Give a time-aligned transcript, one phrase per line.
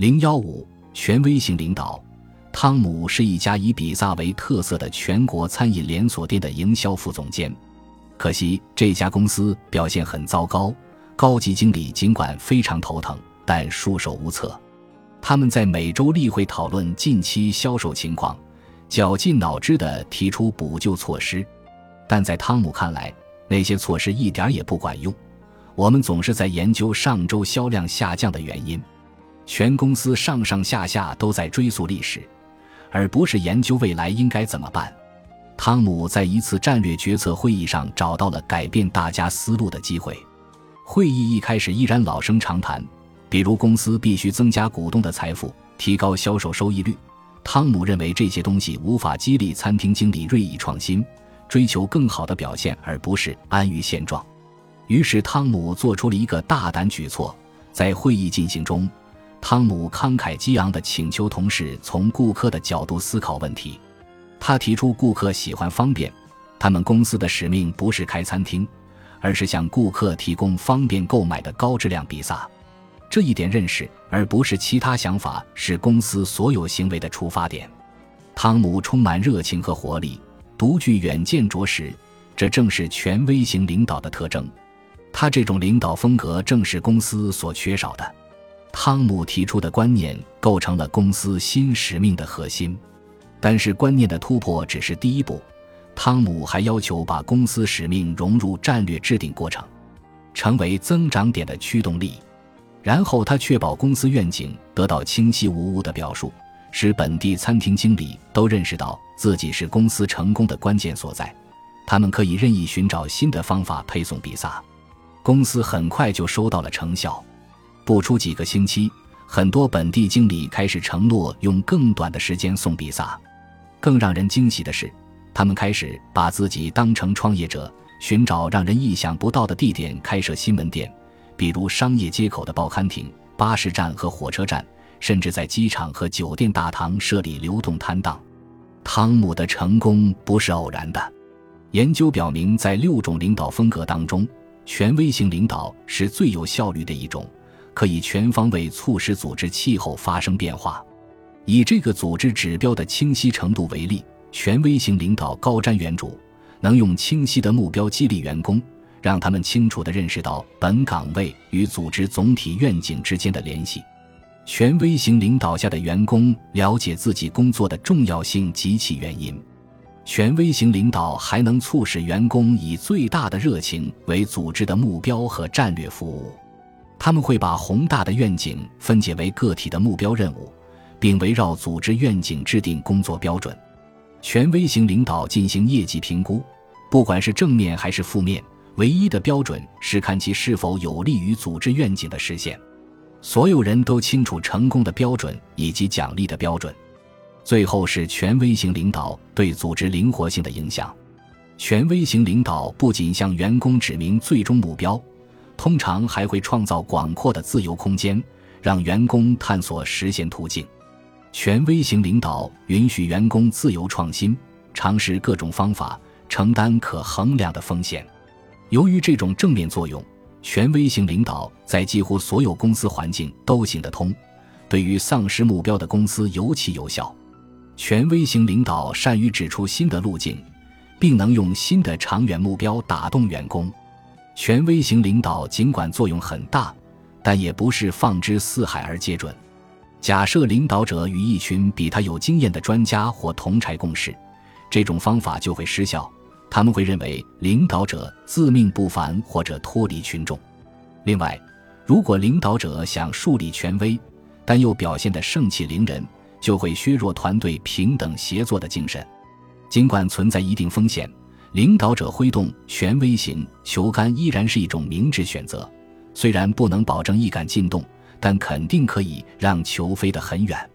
[0.00, 2.02] 零幺五权威型领导，
[2.50, 7.54] 汤姆是一家以比萨为特色的全国餐饮连锁店的营销副总监。
[8.16, 10.74] 可惜这家公司表现很糟糕，
[11.16, 14.58] 高级经理尽管非常头疼，但束手无策。
[15.20, 18.34] 他们在每周例会讨论近期销售情况，
[18.88, 21.46] 绞尽脑汁地提出补救措施，
[22.08, 23.12] 但在汤姆看来，
[23.48, 25.14] 那些措施一点也不管用。
[25.74, 28.82] 我们总是在研究上周销量下降的原因。
[29.50, 32.22] 全公司上上下下都在追溯历史，
[32.88, 34.94] 而不是研究未来应该怎么办。
[35.56, 40.16] 汤姆在一次战略决策会议上找到了改变大家思路的机会。
[40.84, 42.80] 会议一开始依然老生常谈，
[43.28, 46.96] 比如公司必须增加股东的财富，提高销售收益率。
[47.42, 51.04] 汤姆认为这些东西无法激励餐厅经理锐意创新，
[51.48, 54.24] 追求更好的表现，而不是安于现状。
[54.86, 57.36] 于是，汤姆做出了一个大胆举措，
[57.72, 58.88] 在会议进行中。
[59.40, 63.80] 汤姆慷慨激昂地请求同事从顾客的角度思考问题。
[64.38, 66.12] 他提出，顾客喜欢方便，
[66.58, 68.66] 他们公司的使命不是开餐厅，
[69.20, 72.48] 而是向顾客提供方便购买的高质量比萨。
[73.08, 77.68] 这一点认识，而不是其他想法，是公司所有行为的出发点。
[78.34, 80.20] 汤姆充满热情和活力，
[80.56, 81.92] 独具远见卓识，
[82.36, 84.48] 这正是权威型领导的特征。
[85.12, 88.14] 他这种领导风格正是公司所缺少的。
[88.72, 92.78] 汤姆提出的观念构成了公司新使命的核心，
[93.40, 95.40] 但是观念的突破只是第一步。
[95.94, 99.62] 汤姆还要求把公司使命融入战略制定过程，
[100.32, 102.14] 成为增长点的驱动力。
[102.82, 106.32] 然后他确保公司愿景得到清晰无误的表述，
[106.70, 111.34] 使本地餐厅经理都认识到自己是公司成功的关键所在。
[111.86, 114.62] 他们可以任意寻找新的方法配送比萨。
[115.22, 117.22] 公司很快就收到了成效。
[117.90, 118.88] 不出几个星期，
[119.26, 123.18] 很多本地经理开始承诺用更短的时间送比萨。
[123.80, 124.88] 更让人惊喜的是，
[125.34, 127.68] 他们开始把自己当成创业者，
[128.00, 130.88] 寻找让人意想不到的地点开设新门店，
[131.36, 134.64] 比如商业街口的报刊亭、巴士站和火车站，
[135.00, 138.20] 甚至在机场和酒店大堂设立流动摊档。
[138.84, 141.12] 汤姆的成功不是偶然的。
[141.72, 144.24] 研究表明，在六种领导风格当中，
[144.64, 147.28] 权威型领导是最有效率的一种。
[147.74, 150.84] 可以全方位促使组织气候发生变化。
[151.44, 156.12] 以这个组织指标的清晰程度为例，权威型领导高瞻远瞩，
[156.60, 158.60] 能用清晰的目标激励员工，
[159.00, 163.82] 让他们清楚地认识到本岗位与组织总体愿景之间的联系。
[164.46, 169.40] 权威型领导下的员工了解自己工作的重要性及其原因。
[170.04, 176.32] 权威型领导还能促使员工以最大的热情为组织的目标和战略服务。
[177.02, 180.52] 他们会把宏大的愿景分解为个体的目标任务，
[181.00, 183.58] 并围绕组织愿景制定工作标准。
[184.20, 186.42] 权威型领导进行业绩评估，
[186.90, 188.44] 不管是正面还是负面，
[188.76, 192.60] 唯一的标准是看其是否有利于组织愿景的实现。
[193.22, 196.74] 所有人都清楚成功的标准以及奖励的标准。
[197.42, 200.94] 最后是权威型领导对组织灵活性的影响。
[201.56, 205.02] 权威型领导不仅向员工指明最终目标。
[205.60, 208.24] 通常还会创造广阔的自由空间，
[208.62, 210.66] 让员工探索实现途径。
[211.32, 214.34] 权威型领导允许员工自由创新，
[214.72, 216.00] 尝试各种方法，
[216.30, 218.06] 承担可衡量的风险。
[218.70, 220.02] 由于这种正面作用，
[220.40, 224.14] 权威型领导在几乎所有公司环境都行得通，
[224.66, 227.14] 对于丧失目标的公司尤其有效。
[227.76, 230.42] 权威型领导善于指出新的路径，
[230.98, 233.70] 并能用新的长远目标打动员工。
[234.40, 236.74] 权威型领导尽管作用很大，
[237.22, 239.36] 但也不是放之四海而皆准。
[240.00, 244.16] 假设领导者与一群比他有经验的专家或同柴共事，
[244.70, 246.10] 这种方法就会失效。
[246.50, 250.40] 他们会认为领导者自命不凡或者脱离群众。
[251.04, 251.38] 另外，
[251.84, 254.00] 如果领导者想树立权威，
[254.46, 256.02] 但又表现得盛气凌人，
[256.40, 259.06] 就会削弱团队平等协作的精神。
[259.68, 261.06] 尽管存在一定风险。
[261.52, 265.68] 领导者挥动权威型球杆依然是一种明智选择，
[266.14, 267.84] 虽然不能保证一杆进洞，
[268.20, 270.70] 但肯定可以让球飞得很远。